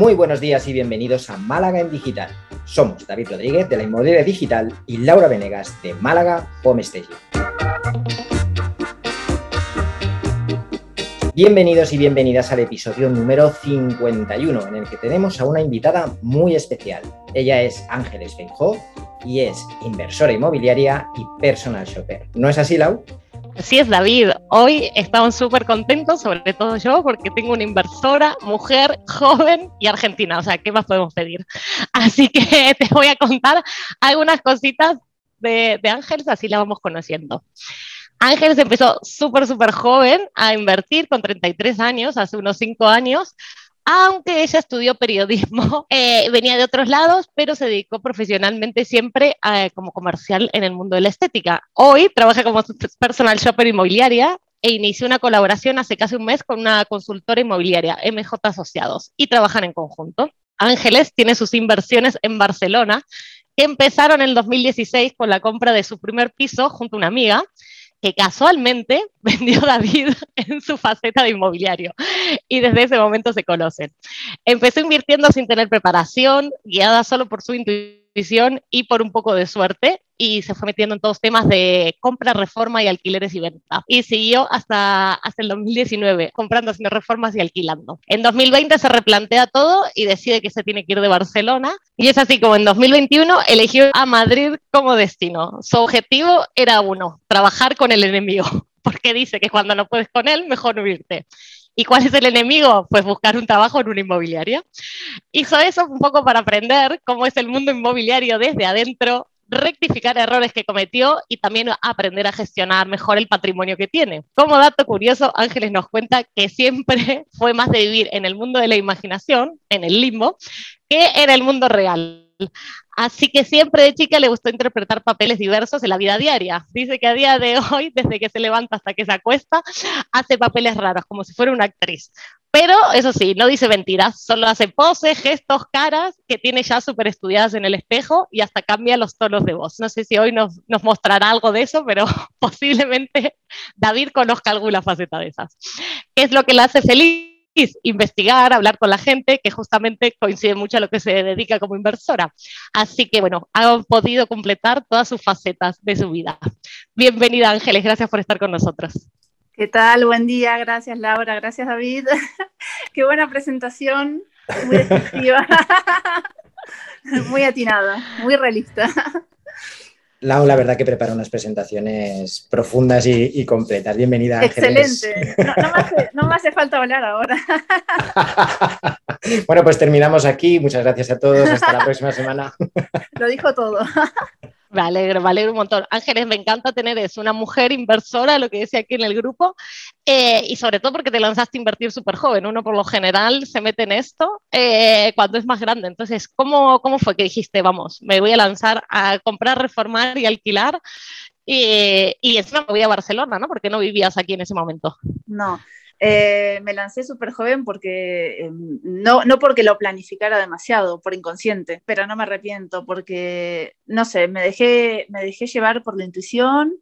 Muy 0.00 0.14
buenos 0.14 0.40
días 0.40 0.66
y 0.66 0.72
bienvenidos 0.72 1.28
a 1.28 1.36
Málaga 1.36 1.78
en 1.78 1.90
Digital. 1.90 2.30
Somos 2.64 3.06
David 3.06 3.32
Rodríguez 3.32 3.68
de 3.68 3.76
la 3.76 3.82
Inmobiliaria 3.82 4.24
Digital 4.24 4.72
y 4.86 4.96
Laura 4.96 5.28
Venegas 5.28 5.76
de 5.82 5.92
Málaga 5.92 6.48
Home 6.64 6.82
Staging. 6.82 7.10
Bienvenidos 11.34 11.92
y 11.92 11.98
bienvenidas 11.98 12.50
al 12.50 12.60
episodio 12.60 13.10
número 13.10 13.50
51, 13.50 14.68
en 14.68 14.74
el 14.74 14.88
que 14.88 14.96
tenemos 14.96 15.38
a 15.38 15.44
una 15.44 15.60
invitada 15.60 16.10
muy 16.22 16.54
especial. 16.54 17.02
Ella 17.34 17.60
es 17.60 17.84
Ángeles 17.90 18.34
Feijó 18.34 18.78
y 19.26 19.40
es 19.40 19.62
inversora 19.84 20.32
inmobiliaria 20.32 21.08
y 21.14 21.26
personal 21.42 21.84
shopper. 21.84 22.26
¿No 22.34 22.48
es 22.48 22.56
así, 22.56 22.78
Lau? 22.78 23.04
Así 23.60 23.78
es, 23.78 23.88
David. 23.88 24.30
Hoy 24.48 24.90
estamos 24.94 25.34
súper 25.34 25.66
contentos, 25.66 26.22
sobre 26.22 26.54
todo 26.54 26.78
yo, 26.78 27.02
porque 27.02 27.30
tengo 27.30 27.52
una 27.52 27.62
inversora, 27.62 28.34
mujer, 28.40 28.98
joven 29.06 29.68
y 29.78 29.86
argentina. 29.86 30.38
O 30.38 30.42
sea, 30.42 30.56
¿qué 30.56 30.72
más 30.72 30.86
podemos 30.86 31.12
pedir? 31.12 31.44
Así 31.92 32.30
que 32.30 32.40
te 32.78 32.88
voy 32.90 33.08
a 33.08 33.16
contar 33.16 33.62
algunas 34.00 34.40
cositas 34.40 34.96
de, 35.40 35.78
de 35.82 35.90
Ángeles, 35.90 36.26
así 36.28 36.48
la 36.48 36.56
vamos 36.56 36.78
conociendo. 36.80 37.44
Ángeles 38.18 38.56
empezó 38.56 38.98
súper, 39.02 39.46
súper 39.46 39.72
joven 39.72 40.22
a 40.34 40.54
invertir 40.54 41.06
con 41.06 41.20
33 41.20 41.80
años, 41.80 42.16
hace 42.16 42.38
unos 42.38 42.56
5 42.56 42.88
años, 42.88 43.36
aunque 43.92 44.44
ella 44.44 44.60
estudió 44.60 44.94
periodismo, 44.94 45.86
eh, 45.90 46.30
venía 46.30 46.56
de 46.56 46.62
otros 46.64 46.88
lados, 46.88 47.28
pero 47.34 47.56
se 47.56 47.66
dedicó 47.66 48.00
profesionalmente 48.00 48.84
siempre 48.84 49.36
eh, 49.44 49.70
como 49.74 49.90
comercial 49.90 50.48
en 50.52 50.62
el 50.62 50.72
mundo 50.72 50.94
de 50.94 51.02
la 51.02 51.08
estética. 51.08 51.62
Hoy 51.72 52.08
trabaja 52.14 52.44
como 52.44 52.62
personal 53.00 53.38
shopper 53.38 53.66
inmobiliaria 53.66 54.38
e 54.62 54.72
inició 54.72 55.06
una 55.06 55.18
colaboración 55.18 55.78
hace 55.80 55.96
casi 55.96 56.14
un 56.14 56.24
mes 56.24 56.44
con 56.44 56.60
una 56.60 56.84
consultora 56.84 57.40
inmobiliaria, 57.40 57.98
MJ 58.12 58.38
Asociados, 58.42 59.12
y 59.16 59.26
trabajan 59.26 59.64
en 59.64 59.72
conjunto. 59.72 60.30
Ángeles 60.56 61.12
tiene 61.12 61.34
sus 61.34 61.52
inversiones 61.54 62.16
en 62.22 62.38
Barcelona, 62.38 63.02
que 63.56 63.64
empezaron 63.64 64.20
en 64.20 64.28
el 64.28 64.34
2016 64.36 65.14
con 65.16 65.30
la 65.30 65.40
compra 65.40 65.72
de 65.72 65.82
su 65.82 65.98
primer 65.98 66.32
piso 66.32 66.68
junto 66.70 66.94
a 66.94 66.98
una 66.98 67.06
amiga, 67.08 67.42
que 68.00 68.14
casualmente 68.14 69.02
vendió 69.22 69.60
David 69.60 70.08
en 70.36 70.60
su 70.60 70.76
faceta 70.76 71.22
de 71.22 71.30
inmobiliario 71.30 71.92
y 72.48 72.60
desde 72.60 72.84
ese 72.84 72.98
momento 72.98 73.32
se 73.32 73.44
conocen. 73.44 73.92
Empezó 74.44 74.80
invirtiendo 74.80 75.30
sin 75.32 75.46
tener 75.46 75.68
preparación, 75.68 76.50
guiada 76.64 77.04
solo 77.04 77.28
por 77.28 77.42
su 77.42 77.54
intuición 77.54 77.99
y 78.70 78.84
por 78.84 79.02
un 79.02 79.12
poco 79.12 79.34
de 79.34 79.46
suerte 79.46 80.02
y 80.16 80.42
se 80.42 80.54
fue 80.54 80.66
metiendo 80.66 80.94
en 80.94 81.00
todos 81.00 81.18
temas 81.18 81.48
de 81.48 81.96
compra, 81.98 82.34
reforma 82.34 82.82
y 82.82 82.88
alquileres 82.88 83.34
y 83.34 83.40
venta. 83.40 83.84
Y 83.86 84.02
siguió 84.02 84.46
hasta, 84.52 85.14
hasta 85.14 85.42
el 85.42 85.48
2019, 85.48 86.30
comprando, 86.32 86.72
haciendo 86.72 86.90
reformas 86.90 87.34
y 87.34 87.40
alquilando. 87.40 88.00
En 88.06 88.22
2020 88.22 88.78
se 88.78 88.88
replantea 88.90 89.46
todo 89.46 89.84
y 89.94 90.04
decide 90.04 90.42
que 90.42 90.50
se 90.50 90.62
tiene 90.62 90.84
que 90.84 90.92
ir 90.92 91.00
de 91.00 91.08
Barcelona. 91.08 91.74
Y 91.96 92.08
es 92.08 92.18
así 92.18 92.38
como 92.38 92.56
en 92.56 92.66
2021 92.66 93.38
eligió 93.48 93.90
a 93.94 94.04
Madrid 94.04 94.56
como 94.70 94.94
destino. 94.94 95.58
Su 95.62 95.78
objetivo 95.78 96.44
era 96.54 96.82
uno, 96.82 97.22
trabajar 97.26 97.74
con 97.76 97.90
el 97.90 98.04
enemigo, 98.04 98.44
porque 98.82 99.14
dice 99.14 99.40
que 99.40 99.48
cuando 99.48 99.74
no 99.74 99.86
puedes 99.86 100.08
con 100.12 100.28
él, 100.28 100.46
mejor 100.48 100.78
huirte. 100.80 101.26
¿Y 101.74 101.84
cuál 101.84 102.06
es 102.06 102.14
el 102.14 102.26
enemigo? 102.26 102.86
Pues 102.90 103.04
buscar 103.04 103.36
un 103.36 103.46
trabajo 103.46 103.80
en 103.80 103.88
una 103.88 104.00
inmobiliaria. 104.00 104.62
Hizo 105.32 105.58
eso 105.58 105.86
un 105.86 105.98
poco 105.98 106.24
para 106.24 106.40
aprender 106.40 107.00
cómo 107.04 107.26
es 107.26 107.36
el 107.36 107.48
mundo 107.48 107.70
inmobiliario 107.70 108.38
desde 108.38 108.66
adentro, 108.66 109.28
rectificar 109.50 110.16
errores 110.16 110.52
que 110.52 110.64
cometió 110.64 111.18
y 111.28 111.38
también 111.38 111.70
aprender 111.82 112.26
a 112.26 112.32
gestionar 112.32 112.86
mejor 112.86 113.18
el 113.18 113.28
patrimonio 113.28 113.76
que 113.76 113.88
tiene. 113.88 114.24
Como 114.34 114.56
dato 114.56 114.84
curioso, 114.84 115.32
Ángeles 115.34 115.72
nos 115.72 115.88
cuenta 115.88 116.24
que 116.24 116.48
siempre 116.48 117.26
fue 117.32 117.52
más 117.52 117.70
de 117.70 117.80
vivir 117.80 118.08
en 118.12 118.24
el 118.24 118.34
mundo 118.34 118.60
de 118.60 118.68
la 118.68 118.76
imaginación, 118.76 119.58
en 119.68 119.84
el 119.84 120.00
limbo, 120.00 120.36
que 120.88 121.06
en 121.16 121.30
el 121.30 121.42
mundo 121.42 121.68
real. 121.68 122.26
Así 123.00 123.28
que 123.28 123.44
siempre 123.44 123.82
de 123.82 123.94
chica 123.94 124.20
le 124.20 124.28
gustó 124.28 124.50
interpretar 124.50 125.02
papeles 125.02 125.38
diversos 125.38 125.82
en 125.82 125.88
la 125.88 125.96
vida 125.96 126.18
diaria. 126.18 126.66
Dice 126.68 126.98
que 126.98 127.06
a 127.06 127.14
día 127.14 127.38
de 127.38 127.58
hoy, 127.58 127.90
desde 127.94 128.20
que 128.20 128.28
se 128.28 128.38
levanta 128.38 128.76
hasta 128.76 128.92
que 128.92 129.06
se 129.06 129.12
acuesta, 129.12 129.62
hace 130.12 130.36
papeles 130.36 130.76
raros, 130.76 131.06
como 131.08 131.24
si 131.24 131.32
fuera 131.32 131.50
una 131.50 131.64
actriz. 131.64 132.12
Pero 132.50 132.74
eso 132.92 133.14
sí, 133.14 133.34
no 133.34 133.46
dice 133.46 133.68
mentiras, 133.68 134.22
solo 134.22 134.48
hace 134.48 134.68
poses, 134.68 135.18
gestos, 135.18 135.62
caras 135.72 136.14
que 136.28 136.36
tiene 136.36 136.62
ya 136.62 136.82
súper 136.82 137.08
estudiadas 137.08 137.54
en 137.54 137.64
el 137.64 137.72
espejo 137.72 138.28
y 138.30 138.42
hasta 138.42 138.60
cambia 138.60 138.98
los 138.98 139.16
tonos 139.16 139.46
de 139.46 139.54
voz. 139.54 139.80
No 139.80 139.88
sé 139.88 140.04
si 140.04 140.18
hoy 140.18 140.32
nos, 140.32 140.60
nos 140.68 140.84
mostrará 140.84 141.30
algo 141.30 141.52
de 141.52 141.62
eso, 141.62 141.86
pero 141.86 142.04
posiblemente 142.38 143.34
David 143.76 144.10
conozca 144.12 144.50
alguna 144.50 144.82
faceta 144.82 145.18
de 145.20 145.28
esas. 145.28 145.56
¿Qué 146.14 146.24
es 146.24 146.32
lo 146.32 146.44
que 146.44 146.52
la 146.52 146.64
hace 146.64 146.82
feliz? 146.82 147.29
Investigar, 147.82 148.52
hablar 148.52 148.78
con 148.78 148.90
la 148.90 148.98
gente, 148.98 149.40
que 149.42 149.50
justamente 149.50 150.16
coincide 150.18 150.54
mucho 150.54 150.76
a 150.76 150.80
lo 150.80 150.88
que 150.88 151.00
se 151.00 151.22
dedica 151.22 151.58
como 151.58 151.76
inversora. 151.76 152.32
Así 152.72 153.08
que 153.08 153.20
bueno, 153.20 153.48
ha 153.52 153.82
podido 153.82 154.26
completar 154.26 154.84
todas 154.88 155.08
sus 155.08 155.22
facetas 155.22 155.78
de 155.82 155.96
su 155.96 156.10
vida. 156.10 156.38
Bienvenida 156.94 157.50
Ángeles, 157.50 157.84
gracias 157.84 158.08
por 158.08 158.20
estar 158.20 158.38
con 158.38 158.50
nosotros. 158.50 159.08
¿Qué 159.52 159.66
tal? 159.66 160.06
Buen 160.06 160.26
día, 160.26 160.56
gracias 160.58 160.98
Laura, 160.98 161.34
gracias 161.34 161.66
David. 161.66 162.06
Qué 162.94 163.04
buena 163.04 163.28
presentación, 163.28 164.22
muy 164.66 164.76
efectiva, 164.76 165.46
muy 167.28 167.42
atinada, 167.42 168.02
muy 168.22 168.36
realista. 168.36 168.88
Lau, 170.22 170.44
la 170.44 170.54
verdad 170.54 170.76
que 170.76 170.84
prepara 170.84 171.14
unas 171.14 171.30
presentaciones 171.30 172.46
profundas 172.50 173.06
y, 173.06 173.44
completas. 173.46 173.96
Bienvenida. 173.96 174.44
Excelente. 174.44 175.34
No, 176.12 176.28
me 176.28 176.34
hace, 176.34 176.52
falta 176.52 176.76
hablar 176.76 177.02
ahora. 177.04 177.36
bueno, 179.46 179.62
pues 179.64 179.78
terminamos 179.78 180.26
aquí. 180.26 180.60
Muchas 180.60 180.84
gracias 180.84 181.10
a 181.12 181.18
todos. 181.18 181.48
Hasta 181.48 181.72
la 181.72 181.78
próxima 181.84 182.12
semana. 182.12 182.52
Lo 183.18 183.26
dijo 183.26 183.54
todo. 183.54 183.78
Me 184.72 184.82
alegro, 184.82 185.20
me 185.20 185.30
alegro 185.30 185.50
un 185.50 185.56
montón. 185.58 185.84
Ángeles, 185.90 186.28
me 186.28 186.36
encanta 186.36 186.72
tener 186.72 186.96
eso, 186.96 187.20
una 187.20 187.32
mujer 187.32 187.72
inversora, 187.72 188.38
lo 188.38 188.48
que 188.48 188.60
decía 188.60 188.80
aquí 188.80 188.94
en 188.94 189.02
el 189.02 189.16
grupo, 189.16 189.56
eh, 190.06 190.44
y 190.46 190.54
sobre 190.54 190.78
todo 190.78 190.92
porque 190.92 191.10
te 191.10 191.18
lanzaste 191.18 191.58
a 191.58 191.60
invertir 191.60 191.90
súper 191.90 192.14
joven. 192.14 192.46
Uno 192.46 192.62
por 192.62 192.76
lo 192.76 192.84
general 192.84 193.46
se 193.46 193.60
mete 193.60 193.82
en 193.82 193.90
esto 193.92 194.42
eh, 194.52 195.12
cuando 195.16 195.38
es 195.38 195.44
más 195.44 195.58
grande. 195.60 195.88
Entonces, 195.88 196.28
¿cómo, 196.28 196.80
¿cómo 196.82 197.00
fue 197.00 197.16
que 197.16 197.24
dijiste, 197.24 197.62
vamos, 197.62 197.98
me 198.02 198.20
voy 198.20 198.32
a 198.32 198.36
lanzar 198.36 198.84
a 198.88 199.18
comprar, 199.18 199.60
reformar 199.60 200.16
y 200.18 200.26
alquilar? 200.26 200.80
Y, 201.44 202.14
y 202.20 202.36
encima 202.36 202.60
me 202.60 202.68
voy 202.68 202.82
a 202.82 202.88
Barcelona, 202.88 203.40
¿no? 203.40 203.48
Porque 203.48 203.70
no 203.70 203.80
vivías 203.80 204.16
aquí 204.18 204.34
en 204.34 204.42
ese 204.42 204.54
momento. 204.54 204.96
No, 205.26 205.60
eh, 206.02 206.60
me 206.62 206.72
lancé 206.72 207.02
súper 207.02 207.30
joven 207.30 207.64
porque, 207.64 208.40
em, 208.40 208.80
no, 208.82 209.24
no 209.26 209.38
porque 209.38 209.62
lo 209.62 209.76
planificara 209.76 210.38
demasiado, 210.38 211.00
por 211.02 211.14
inconsciente, 211.14 211.82
pero 211.84 212.06
no 212.06 212.16
me 212.16 212.22
arrepiento 212.22 212.86
porque, 212.86 213.76
no 213.86 214.06
sé, 214.06 214.26
me 214.26 214.42
dejé, 214.42 215.06
me 215.10 215.22
dejé 215.22 215.46
llevar 215.46 215.82
por 215.82 215.98
la 215.98 216.04
intuición, 216.04 216.74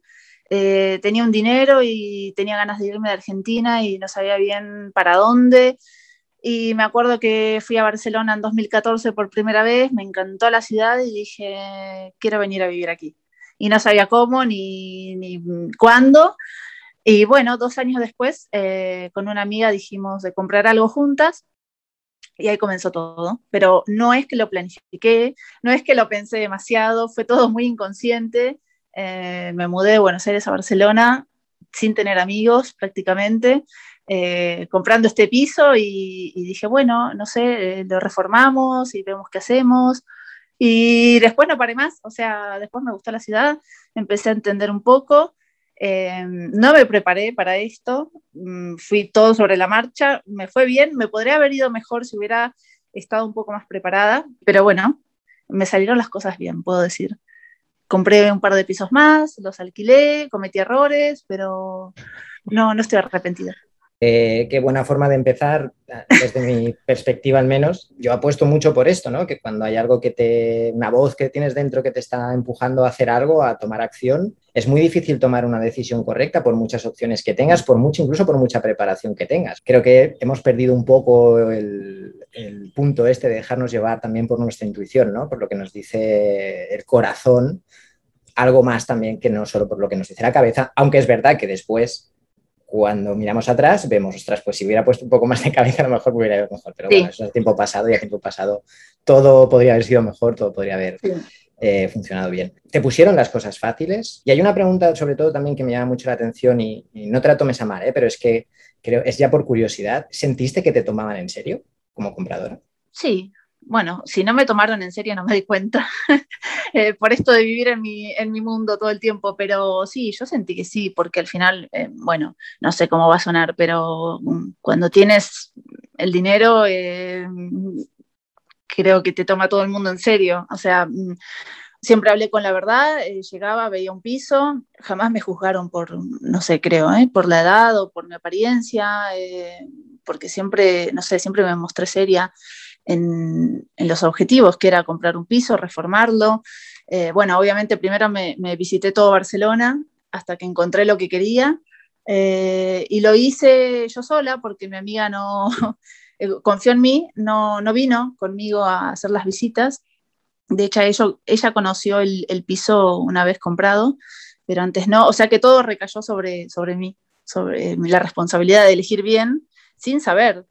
eh, 0.49 0.99
tenía 1.01 1.23
un 1.23 1.31
dinero 1.31 1.81
y 1.83 2.33
tenía 2.37 2.55
ganas 2.57 2.79
de 2.79 2.87
irme 2.87 3.09
de 3.09 3.15
Argentina 3.15 3.83
y 3.83 3.99
no 3.99 4.07
sabía 4.07 4.37
bien 4.37 4.91
para 4.93 5.17
dónde. 5.17 5.77
Y 6.41 6.73
me 6.75 6.83
acuerdo 6.83 7.19
que 7.19 7.59
fui 7.61 7.77
a 7.77 7.83
Barcelona 7.83 8.33
en 8.33 8.41
2014 8.41 9.11
por 9.13 9.29
primera 9.29 9.63
vez, 9.63 9.91
me 9.91 10.03
encantó 10.03 10.49
la 10.49 10.61
ciudad 10.61 10.99
y 10.99 11.13
dije, 11.13 12.13
quiero 12.19 12.39
venir 12.39 12.63
a 12.63 12.67
vivir 12.67 12.89
aquí. 12.89 13.17
Y 13.57 13.69
no 13.69 13.79
sabía 13.79 14.07
cómo 14.07 14.45
ni, 14.45 15.15
ni 15.17 15.43
cuándo, 15.77 16.37
y 17.03 17.25
bueno, 17.25 17.57
dos 17.57 17.77
años 17.77 18.01
después, 18.01 18.49
eh, 18.51 19.09
con 19.13 19.27
una 19.27 19.41
amiga 19.41 19.71
dijimos 19.71 20.21
de 20.21 20.33
comprar 20.33 20.67
algo 20.67 20.87
juntas 20.89 21.45
y 22.37 22.47
ahí 22.47 22.57
comenzó 22.57 22.91
todo. 22.91 23.41
Pero 23.49 23.83
no 23.87 24.13
es 24.13 24.27
que 24.27 24.35
lo 24.35 24.49
planifiqué, 24.49 25.35
no 25.63 25.71
es 25.71 25.83
que 25.83 25.95
lo 25.95 26.09
pensé 26.09 26.37
demasiado, 26.39 27.09
fue 27.09 27.25
todo 27.25 27.49
muy 27.49 27.65
inconsciente. 27.65 28.59
Eh, 28.93 29.53
me 29.55 29.67
mudé 29.67 29.93
de 29.93 29.99
Buenos 29.99 30.25
Aires 30.27 30.47
a 30.47 30.51
Barcelona 30.51 31.27
sin 31.71 31.93
tener 31.93 32.17
amigos 32.19 32.73
prácticamente, 32.73 33.63
eh, 34.07 34.67
comprando 34.71 35.07
este 35.07 35.27
piso 35.27 35.75
y, 35.75 36.33
y, 36.35 36.43
dije, 36.43 36.65
bueno, 36.67 37.13
no 37.13 37.25
sé, 37.27 37.85
lo 37.85 37.99
reformamos 37.99 38.95
y 38.95 39.03
vemos 39.03 39.27
qué 39.31 39.37
hacemos. 39.37 40.03
Y 40.57 41.19
después 41.19 41.47
no 41.47 41.57
paré 41.57 41.75
más, 41.75 41.99
o 42.03 42.09
sea, 42.09 42.59
después 42.59 42.83
me 42.83 42.91
gustó 42.91 43.11
la 43.11 43.19
ciudad, 43.19 43.59
empecé 43.95 44.29
a 44.29 44.33
entender 44.33 44.71
un 44.71 44.83
poco 44.83 45.35
eh, 45.79 46.25
no 46.27 46.73
me 46.73 46.85
preparé 46.85 47.33
para 47.33 47.57
esto, 47.57 48.11
mm, 48.33 48.75
fui 48.77 49.09
todo 49.09 49.33
sobre 49.33 49.57
la 49.57 49.67
marcha, 49.67 50.21
me 50.25 50.47
fue 50.47 50.65
bien, 50.65 50.95
me 50.95 51.07
podría 51.07 51.35
haber 51.35 51.53
ido 51.53 51.71
mejor 51.71 52.05
si 52.05 52.17
hubiera 52.17 52.55
estado 52.93 53.25
un 53.25 53.33
poco 53.33 53.53
más 53.53 53.65
preparada, 53.67 54.25
pero 54.45 54.63
bueno, 54.63 55.01
me 55.47 55.65
salieron 55.65 55.97
las 55.97 56.09
cosas 56.09 56.37
bien, 56.37 56.63
puedo 56.63 56.81
decir. 56.81 57.17
Compré 57.87 58.31
un 58.31 58.39
par 58.41 58.53
de 58.53 58.65
pisos 58.65 58.91
más, 58.91 59.35
los 59.39 59.59
alquilé, 59.59 60.27
cometí 60.29 60.59
errores, 60.59 61.25
pero 61.27 61.93
no, 62.45 62.73
no 62.73 62.81
estoy 62.81 62.99
arrepentida. 62.99 63.55
Eh, 64.01 64.47
qué 64.49 64.61
buena 64.61 64.85
forma 64.85 65.09
de 65.09 65.15
empezar, 65.15 65.73
desde 66.21 66.39
mi 66.39 66.73
perspectiva 66.85 67.39
al 67.39 67.47
menos. 67.47 67.91
Yo 67.97 68.13
apuesto 68.13 68.45
mucho 68.45 68.73
por 68.73 68.87
esto, 68.87 69.11
¿no? 69.11 69.27
Que 69.27 69.41
cuando 69.41 69.65
hay 69.65 69.75
algo 69.75 69.99
que 69.99 70.11
te, 70.11 70.71
una 70.73 70.89
voz 70.89 71.17
que 71.17 71.29
tienes 71.29 71.53
dentro 71.53 71.83
que 71.83 71.91
te 71.91 71.99
está 71.99 72.33
empujando 72.33 72.85
a 72.85 72.89
hacer 72.89 73.09
algo, 73.09 73.43
a 73.43 73.57
tomar 73.57 73.81
acción, 73.81 74.37
es 74.53 74.67
muy 74.67 74.79
difícil 74.79 75.19
tomar 75.19 75.45
una 75.45 75.59
decisión 75.59 76.05
correcta 76.05 76.43
por 76.43 76.55
muchas 76.55 76.85
opciones 76.85 77.23
que 77.23 77.33
tengas, 77.33 77.63
por 77.63 77.77
mucho, 77.77 78.01
incluso 78.01 78.25
por 78.25 78.37
mucha 78.37 78.61
preparación 78.61 79.15
que 79.15 79.25
tengas. 79.25 79.61
Creo 79.65 79.81
que 79.81 80.15
hemos 80.21 80.41
perdido 80.41 80.73
un 80.73 80.85
poco 80.85 81.37
el, 81.51 82.15
el 82.31 82.71
punto 82.73 83.05
este 83.05 83.27
de 83.27 83.35
dejarnos 83.35 83.71
llevar 83.71 83.99
también 83.99 84.27
por 84.27 84.39
nuestra 84.39 84.65
intuición, 84.65 85.11
¿no? 85.11 85.27
Por 85.27 85.39
lo 85.39 85.49
que 85.49 85.55
nos 85.55 85.73
dice 85.73 86.73
el 86.73 86.85
corazón, 86.85 87.63
algo 88.35 88.63
más 88.63 88.85
también 88.85 89.19
que 89.19 89.29
no 89.29 89.45
solo 89.45 89.67
por 89.67 89.79
lo 89.79 89.89
que 89.89 89.97
nos 89.97 90.07
dice 90.07 90.23
la 90.23 90.31
cabeza, 90.31 90.71
aunque 90.75 90.97
es 90.97 91.07
verdad 91.07 91.37
que 91.37 91.47
después, 91.47 92.08
cuando 92.71 93.15
miramos 93.15 93.49
atrás, 93.49 93.89
vemos, 93.89 94.15
ostras, 94.15 94.41
pues 94.45 94.57
si 94.57 94.63
hubiera 94.63 94.85
puesto 94.85 95.03
un 95.03 95.09
poco 95.09 95.25
más 95.25 95.43
de 95.43 95.51
cabeza, 95.51 95.81
a 95.81 95.87
lo 95.87 95.95
mejor 95.95 96.13
hubiera 96.15 96.35
ido 96.35 96.47
mejor. 96.51 96.71
Pero 96.77 96.89
bueno, 96.89 97.09
eso 97.09 97.25
es 97.25 97.31
tiempo 97.31 97.55
pasado 97.55 97.89
y 97.89 97.95
a 97.95 97.99
tiempo 97.99 98.19
pasado 98.19 98.63
todo 99.03 99.49
podría 99.49 99.71
haber 99.71 99.83
sido 99.83 100.03
mejor, 100.03 100.35
todo 100.35 100.53
podría 100.53 100.75
haber 100.75 100.99
eh, 101.59 101.87
funcionado 101.87 102.29
bien. 102.29 102.53
¿Te 102.69 102.79
pusieron 102.79 103.15
las 103.15 103.29
cosas 103.29 103.57
fáciles? 103.57 104.21
Y 104.23 104.29
hay 104.29 104.39
una 104.39 104.53
pregunta 104.53 104.95
sobre 104.95 105.15
todo 105.15 105.31
también 105.31 105.55
que 105.55 105.63
me 105.63 105.71
llama 105.71 105.87
mucho 105.87 106.09
la 106.09 106.13
atención 106.13 106.61
y, 106.61 106.85
no 106.93 107.19
te 107.19 107.29
la 107.29 107.37
tomes 107.37 107.59
a 107.59 107.65
mal, 107.65 107.81
¿eh? 107.87 107.91
pero 107.91 108.05
es 108.05 108.19
que 108.19 108.45
creo, 108.83 109.01
es 109.03 109.17
ya 109.17 109.31
por 109.31 109.45
curiosidad. 109.45 110.05
¿Sentiste 110.11 110.61
que 110.61 110.71
te 110.71 110.83
tomaban 110.83 111.17
en 111.17 111.29
serio 111.29 111.63
como 111.91 112.13
compradora? 112.13 112.59
Sí, 112.91 113.31
bueno, 113.61 114.01
si 114.05 114.23
no 114.23 114.33
me 114.33 114.45
tomaron 114.45 114.81
en 114.81 114.91
serio 114.91 115.15
no 115.15 115.23
me 115.23 115.35
di 115.35 115.43
cuenta 115.43 115.87
eh, 116.73 116.93
por 116.93 117.13
esto 117.13 117.31
de 117.31 117.43
vivir 117.43 117.67
en 117.69 117.81
mi, 117.81 118.11
en 118.13 118.31
mi, 118.31 118.41
mundo 118.41 118.77
todo 118.77 118.89
el 118.89 118.99
tiempo, 118.99 119.35
pero 119.35 119.85
sí, 119.85 120.11
yo 120.17 120.25
sentí 120.25 120.55
que 120.55 120.65
sí, 120.65 120.89
porque 120.89 121.19
al 121.19 121.27
final, 121.27 121.69
eh, 121.71 121.89
bueno, 121.91 122.35
no 122.61 122.71
sé 122.71 122.87
cómo 122.87 123.07
va 123.07 123.17
a 123.17 123.19
sonar, 123.19 123.55
pero 123.55 124.19
mm, 124.21 124.53
cuando 124.61 124.89
tienes 124.89 125.53
el 125.97 126.11
dinero, 126.11 126.65
eh, 126.65 127.27
creo 128.67 129.03
que 129.03 129.11
te 129.11 129.25
toma 129.25 129.49
todo 129.49 129.63
el 129.63 129.69
mundo 129.69 129.89
en 129.89 129.99
serio, 129.99 130.47
o 130.49 130.57
sea, 130.57 130.85
mm, 130.85 131.15
siempre 131.81 132.09
hablé 132.11 132.29
con 132.29 132.43
la 132.43 132.51
verdad, 132.51 132.99
llegaba, 133.31 133.69
veía 133.69 133.91
un 133.91 134.01
piso, 134.01 134.63
jamás 134.79 135.11
me 135.11 135.21
juzgaron 135.21 135.69
por, 135.69 135.91
no 136.21 136.41
sé, 136.41 136.61
creo, 136.61 136.89
por 137.13 137.27
la 137.27 137.41
edad 137.41 137.79
o 137.81 137.91
por 137.91 138.07
mi 138.07 138.15
apariencia, 138.15 138.87
porque 140.05 140.27
siempre, 140.29 140.91
no 140.93 141.01
sé, 141.01 141.19
siempre 141.19 141.43
me 141.43 141.55
mostré 141.55 141.85
seria 141.85 142.33
en, 142.89 143.69
los 143.77 144.03
objetivos, 144.03 144.57
que 144.57 144.67
era 144.67 144.83
comprar 144.83 145.15
un 145.15 145.25
piso, 145.25 145.55
reformarlo. 145.57 146.43
Eh, 146.87 147.11
bueno, 147.11 147.37
obviamente 147.37 147.77
primero 147.77 148.09
me, 148.09 148.35
visité 148.57 148.91
todo 148.91 149.11
Barcelona 149.11 149.81
hasta 150.11 150.37
que 150.37 150.45
encontré 150.45 150.85
lo 150.85 150.97
que 150.97 151.07
quería 151.07 151.59
eh, 152.07 152.87
y 152.89 153.01
lo 153.01 153.13
hice 153.13 153.87
yo 153.87 154.01
sola 154.01 154.39
porque 154.41 154.67
mi 154.67 154.77
amiga 154.77 155.07
no 155.07 155.49
eh, 156.19 156.29
confió 156.41 156.71
en 156.71 156.81
mí, 156.81 157.07
no, 157.13 157.61
no 157.61 157.73
vino 157.73 158.15
conmigo 158.17 158.63
a 158.63 158.89
hacer 158.89 159.11
las 159.11 159.25
visitas. 159.25 159.83
De 160.47 160.65
hecho, 160.65 160.81
ella, 160.81 161.05
ella 161.27 161.53
conoció 161.53 161.99
el, 161.99 162.43
piso 162.45 162.97
una 162.97 163.23
vez 163.23 163.37
comprado, 163.37 163.97
pero 164.47 164.63
antes 164.63 164.87
no. 164.87 165.07
O 165.07 165.13
sea 165.13 165.29
que 165.29 165.37
todo 165.37 165.61
recayó 165.61 166.01
sobre, 166.01 166.49
sobre 166.49 166.75
mí, 166.75 166.97
sobre 167.23 167.77
la 167.77 167.99
responsabilidad 167.99 168.65
de 168.65 168.73
elegir 168.73 169.03
bien 169.03 169.47
sin 169.77 170.01
saber 170.01 170.47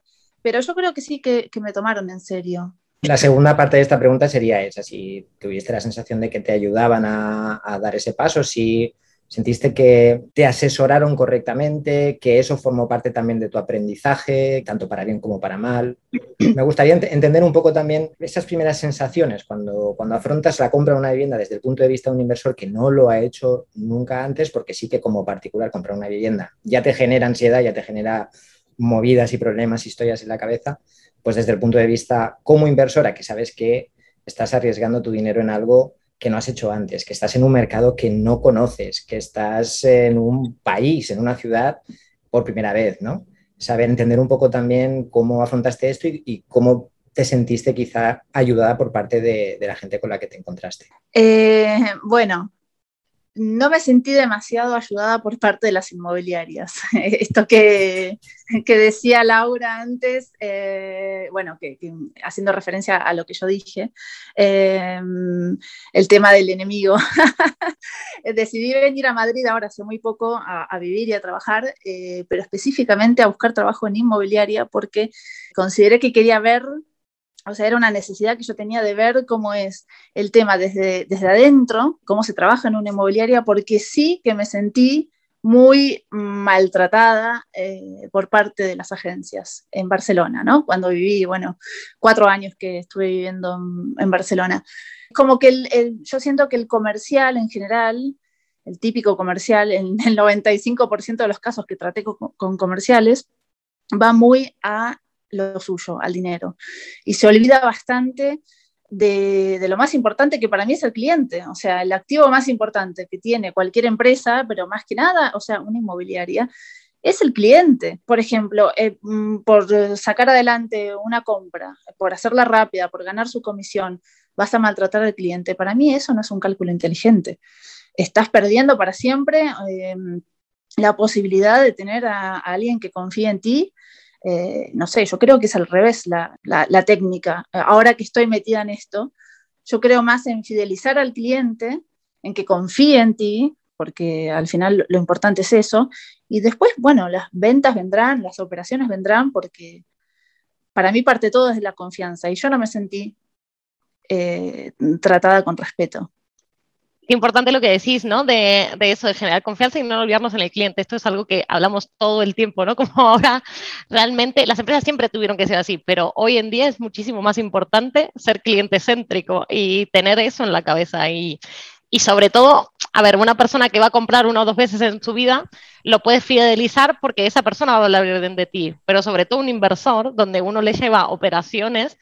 pero 0.50 0.60
yo 0.60 0.74
creo 0.74 0.94
que 0.94 1.02
sí 1.02 1.20
que, 1.20 1.50
me 1.60 1.74
tomaron 1.74 2.08
en 2.08 2.20
serio. 2.20 2.74
La 3.02 3.18
segunda 3.18 3.54
parte 3.54 3.76
de 3.76 3.82
esta 3.82 3.98
pregunta 3.98 4.30
sería 4.30 4.62
esa, 4.62 4.82
si 4.82 5.28
tuviste 5.38 5.74
la 5.74 5.80
sensación 5.80 6.22
de 6.22 6.30
que 6.30 6.40
te 6.40 6.52
ayudaban 6.52 7.04
a, 7.04 7.78
dar 7.82 7.94
ese 7.94 8.14
paso, 8.14 8.42
si 8.42 8.94
sentiste 9.28 9.74
que 9.74 10.22
te 10.32 10.46
asesoraron 10.46 11.14
correctamente, 11.16 12.18
que 12.18 12.38
eso 12.38 12.56
formó 12.56 12.88
parte 12.88 13.10
también 13.10 13.38
de 13.38 13.50
tu 13.50 13.58
aprendizaje, 13.58 14.62
tanto 14.64 14.88
para 14.88 15.04
bien 15.04 15.20
como 15.20 15.38
para 15.38 15.58
mal. 15.58 15.98
Me 16.38 16.62
gustaría 16.62 16.94
entender 16.94 17.44
un 17.44 17.52
poco 17.52 17.70
también 17.70 18.12
esas 18.18 18.46
primeras 18.46 18.78
sensaciones 18.78 19.44
cuando, 19.44 19.92
cuando 19.98 20.14
afrontas 20.14 20.58
la 20.60 20.70
compra 20.70 20.94
de 20.94 21.00
una 21.00 21.12
vivienda 21.12 21.36
desde 21.36 21.56
el 21.56 21.60
punto 21.60 21.82
de 21.82 21.90
vista 21.90 22.08
de 22.08 22.16
un 22.16 22.22
inversor 22.22 22.56
que 22.56 22.66
no 22.66 22.90
lo 22.90 23.10
ha 23.10 23.20
hecho 23.20 23.66
nunca 23.74 24.24
antes, 24.24 24.50
porque 24.50 24.72
sí 24.72 24.88
que 24.88 24.98
como 24.98 25.26
particular 25.26 25.70
comprar 25.70 25.94
una 25.94 26.08
vivienda 26.08 26.54
ya 26.62 26.82
te 26.82 26.94
genera 26.94 27.26
ansiedad, 27.26 27.60
ya 27.60 27.74
te 27.74 27.82
genera 27.82 28.30
movidas 28.78 29.32
y 29.32 29.38
problemas, 29.38 29.86
historias 29.86 30.22
en 30.22 30.28
la 30.28 30.38
cabeza, 30.38 30.80
pues 31.22 31.36
desde 31.36 31.52
el 31.52 31.58
punto 31.58 31.78
de 31.78 31.86
vista 31.86 32.38
como 32.42 32.66
inversora, 32.66 33.12
que 33.12 33.22
sabes 33.22 33.54
que 33.54 33.90
estás 34.24 34.54
arriesgando 34.54 35.02
tu 35.02 35.10
dinero 35.10 35.40
en 35.40 35.50
algo 35.50 35.94
que 36.18 36.30
no 36.30 36.36
has 36.36 36.48
hecho 36.48 36.72
antes, 36.72 37.04
que 37.04 37.12
estás 37.12 37.36
en 37.36 37.44
un 37.44 37.52
mercado 37.52 37.94
que 37.94 38.10
no 38.10 38.40
conoces, 38.40 39.04
que 39.04 39.16
estás 39.16 39.84
en 39.84 40.18
un 40.18 40.58
país, 40.62 41.10
en 41.10 41.20
una 41.20 41.36
ciudad 41.36 41.78
por 42.30 42.44
primera 42.44 42.72
vez, 42.72 43.00
¿no? 43.00 43.26
Saber 43.56 43.88
entender 43.88 44.18
un 44.18 44.28
poco 44.28 44.50
también 44.50 45.08
cómo 45.10 45.42
afrontaste 45.42 45.90
esto 45.90 46.08
y, 46.08 46.44
cómo 46.48 46.90
te 47.12 47.24
sentiste 47.24 47.74
quizá 47.74 48.22
ayudada 48.32 48.76
por 48.76 48.92
parte 48.92 49.20
de, 49.20 49.58
la 49.60 49.74
gente 49.74 49.98
con 49.98 50.10
la 50.10 50.18
que 50.18 50.28
te 50.28 50.36
encontraste. 50.36 50.86
Eh, 51.12 51.78
bueno, 52.04 52.52
no 53.38 53.70
me 53.70 53.80
sentí 53.80 54.12
demasiado 54.12 54.74
ayudada 54.74 55.22
por 55.22 55.38
parte 55.38 55.66
de 55.66 55.72
las 55.72 55.92
inmobiliarias. 55.92 56.74
Esto 56.92 57.46
que, 57.46 58.18
decía 58.66 59.24
Laura 59.24 59.80
antes, 59.80 60.32
eh, 60.40 61.28
bueno, 61.32 61.56
que, 61.60 61.78
haciendo 62.22 62.52
referencia 62.52 62.96
a 62.96 63.14
lo 63.14 63.24
que 63.24 63.34
yo 63.34 63.46
dije, 63.46 63.92
eh, 64.36 65.00
el 65.92 66.08
tema 66.08 66.32
del 66.32 66.50
enemigo. 66.50 66.96
Decidí 68.24 68.74
venir 68.74 69.06
a 69.06 69.12
Madrid 69.12 69.46
ahora 69.46 69.68
hace 69.68 69.84
muy 69.84 69.98
poco 69.98 70.36
a, 70.36 70.78
vivir 70.78 71.08
y 71.08 71.12
a 71.12 71.20
trabajar, 71.20 71.74
eh, 71.84 72.24
pero 72.28 72.42
específicamente 72.42 73.22
a 73.22 73.28
buscar 73.28 73.52
trabajo 73.52 73.86
en 73.86 73.96
inmobiliaria 73.96 74.66
porque 74.66 75.10
consideré 75.54 75.98
que 75.98 76.12
quería 76.12 76.40
ver 76.40 76.64
o 77.46 77.54
sea, 77.54 77.66
era 77.66 77.76
una 77.76 77.90
necesidad 77.90 78.36
que 78.36 78.42
yo 78.42 78.54
tenía 78.54 78.82
de 78.82 78.94
ver 78.94 79.24
cómo 79.26 79.54
es 79.54 79.86
el 80.14 80.30
tema 80.30 80.58
desde, 80.58 81.06
desde 81.08 81.28
adentro, 81.28 82.00
cómo 82.04 82.22
se 82.22 82.34
trabaja 82.34 82.68
en 82.68 82.76
una 82.76 82.90
inmobiliaria, 82.90 83.42
porque 83.42 83.78
sí 83.78 84.20
que 84.24 84.34
me 84.34 84.44
sentí 84.44 85.10
muy 85.42 86.04
maltratada 86.10 87.46
eh, 87.52 88.08
por 88.10 88.28
parte 88.28 88.64
de 88.64 88.76
las 88.76 88.92
agencias 88.92 89.66
en 89.70 89.88
Barcelona, 89.88 90.42
¿no? 90.42 90.66
Cuando 90.66 90.88
viví, 90.88 91.24
bueno, 91.24 91.58
cuatro 91.98 92.26
años 92.26 92.54
que 92.58 92.78
estuve 92.78 93.06
viviendo 93.06 93.58
en, 93.98 94.10
Barcelona. 94.10 94.64
Como 95.14 95.38
que 95.38 95.48
el, 95.48 96.02
yo 96.02 96.20
siento 96.20 96.48
que 96.48 96.56
el 96.56 96.66
comercial 96.66 97.36
en 97.36 97.48
general, 97.48 98.16
el 98.64 98.78
típico 98.80 99.16
comercial, 99.16 99.72
en 99.72 99.96
el 100.04 100.18
95% 100.18 101.16
de 101.16 101.28
los 101.28 101.38
casos 101.38 101.66
que 101.66 101.76
traté 101.76 102.02
con 102.04 102.56
comerciales, 102.56 103.30
va 103.94 104.12
muy 104.12 104.56
a 104.62 105.00
lo 105.30 105.60
suyo, 105.60 105.98
al 106.00 106.12
dinero. 106.12 106.56
Y 107.04 107.14
se 107.14 107.26
olvida 107.26 107.60
bastante 107.60 108.40
de, 108.90 109.64
lo 109.68 109.76
más 109.76 109.94
importante 109.94 110.40
que 110.40 110.48
para 110.48 110.64
mí 110.64 110.74
es 110.74 110.82
el 110.82 110.92
cliente, 110.92 111.44
o 111.46 111.54
sea, 111.54 111.82
el 111.82 111.92
activo 111.92 112.28
más 112.28 112.48
importante 112.48 113.06
que 113.10 113.18
tiene 113.18 113.52
cualquier 113.52 113.86
empresa, 113.86 114.44
pero 114.48 114.66
más 114.66 114.84
que 114.86 114.94
nada, 114.94 115.32
o 115.34 115.40
sea, 115.40 115.60
una 115.60 115.78
inmobiliaria, 115.78 116.48
es 117.02 117.22
el 117.22 117.32
cliente. 117.32 118.00
Por 118.04 118.18
ejemplo, 118.18 118.72
eh, 118.76 118.98
mm, 119.02 119.38
por 119.38 119.96
sacar 119.96 120.30
adelante 120.30 120.94
una 120.96 121.22
compra, 121.22 121.76
por 121.96 122.12
hacerla 122.12 122.44
rápida, 122.44 122.88
por 122.88 123.04
ganar 123.04 123.28
su 123.28 123.42
comisión, 123.42 124.02
vas 124.36 124.54
a 124.54 124.58
maltratar 124.58 125.02
al 125.02 125.14
cliente. 125.14 125.54
Para 125.54 125.74
mí 125.74 125.94
eso 125.94 126.14
no 126.14 126.22
es 126.22 126.30
un 126.30 126.40
cálculo 126.40 126.70
inteligente. 126.70 127.38
Estás 127.94 128.28
perdiendo 128.30 128.76
para 128.78 128.92
siempre 128.92 129.46
eh, 129.68 129.96
la 130.76 130.96
posibilidad 130.96 131.62
de 131.62 131.72
tener 131.72 132.06
a 132.06 132.38
alguien 132.38 132.80
que 132.80 132.90
confíe 132.90 133.28
en 133.28 133.40
ti 133.40 133.74
eh, 134.24 134.70
no 134.74 134.86
sé, 134.86 135.04
yo 135.04 135.18
creo 135.18 135.38
que 135.38 135.46
es 135.46 135.56
al 135.56 135.66
revés 135.66 136.06
la, 136.06 136.84
técnica. 136.84 137.44
Ahora 137.52 137.94
que 137.94 138.04
estoy 138.04 138.26
metida 138.26 138.62
en 138.62 138.70
esto, 138.70 139.12
yo 139.64 139.80
creo 139.80 140.02
más 140.02 140.26
en 140.26 140.44
fidelizar 140.44 140.98
al 140.98 141.12
cliente, 141.12 141.82
en 142.22 142.34
que 142.34 142.44
confíe 142.44 143.00
en 143.00 143.14
ti, 143.14 143.56
porque 143.76 144.30
al 144.30 144.48
final 144.48 144.86
lo 144.88 144.98
importante 144.98 145.42
es 145.42 145.52
eso, 145.52 145.90
y 146.28 146.40
después, 146.40 146.72
bueno, 146.78 147.08
las 147.08 147.28
ventas 147.32 147.74
vendrán, 147.74 148.22
las 148.22 148.40
operaciones 148.40 148.88
vendrán, 148.88 149.30
porque 149.32 149.84
para 150.72 150.92
mí 150.92 151.02
parte 151.02 151.30
todo 151.30 151.50
es 151.50 151.60
la 151.62 151.72
confianza, 151.72 152.30
y 152.30 152.34
yo 152.34 152.50
no 152.50 152.58
me 152.58 152.66
sentí 152.66 153.16
eh, 154.08 154.72
tratada 155.00 155.44
con 155.44 155.56
respeto. 155.56 156.12
Qué 157.08 157.14
importante 157.14 157.52
lo 157.52 157.60
que 157.62 157.70
decís, 157.70 158.04
¿no? 158.04 158.22
De, 158.22 158.68
de, 158.76 158.90
eso, 158.92 159.06
de 159.06 159.14
generar 159.14 159.42
confianza 159.42 159.78
y 159.78 159.82
no 159.82 159.98
olvidarnos 159.98 160.34
en 160.34 160.40
el 160.40 160.50
cliente. 160.50 160.82
Esto 160.82 160.94
es 160.96 161.06
algo 161.06 161.24
que 161.24 161.42
hablamos 161.48 161.88
todo 161.96 162.22
el 162.22 162.34
tiempo, 162.34 162.66
¿no? 162.66 162.76
Como 162.76 162.92
ahora 162.96 163.42
realmente 163.88 164.46
las 164.46 164.58
empresas 164.58 164.84
siempre 164.84 165.08
tuvieron 165.08 165.38
que 165.38 165.46
ser 165.46 165.56
así, 165.56 165.78
pero 165.78 166.12
hoy 166.16 166.36
en 166.36 166.50
día 166.50 166.68
es 166.68 166.80
muchísimo 166.80 167.22
más 167.22 167.38
importante 167.38 168.10
ser 168.14 168.42
cliente 168.42 168.78
céntrico 168.78 169.46
y 169.48 169.86
tener 169.86 170.18
eso 170.18 170.44
en 170.44 170.52
la 170.52 170.60
cabeza. 170.60 171.08
Y, 171.08 171.40
y 171.88 172.00
sobre 172.00 172.28
todo, 172.28 172.72
a 172.92 173.02
ver, 173.02 173.16
una 173.16 173.36
persona 173.36 173.68
que 173.68 173.80
va 173.80 173.86
a 173.86 173.90
comprar 173.90 174.26
una 174.26 174.42
o 174.42 174.44
dos 174.44 174.56
veces 174.56 174.80
en 174.80 175.02
su 175.02 175.12
vida, 175.12 175.48
lo 175.84 176.00
puedes 176.00 176.24
fidelizar 176.24 176.98
porque 177.00 177.26
esa 177.26 177.42
persona 177.42 177.72
va 177.72 177.82
a 177.82 177.84
hablar 177.84 178.20
bien 178.20 178.36
de 178.36 178.46
ti, 178.46 178.74
pero 178.84 179.02
sobre 179.02 179.26
todo 179.26 179.40
un 179.40 179.48
inversor 179.48 180.14
donde 180.14 180.40
uno 180.40 180.62
le 180.62 180.72
lleva 180.72 181.08
operaciones 181.08 181.98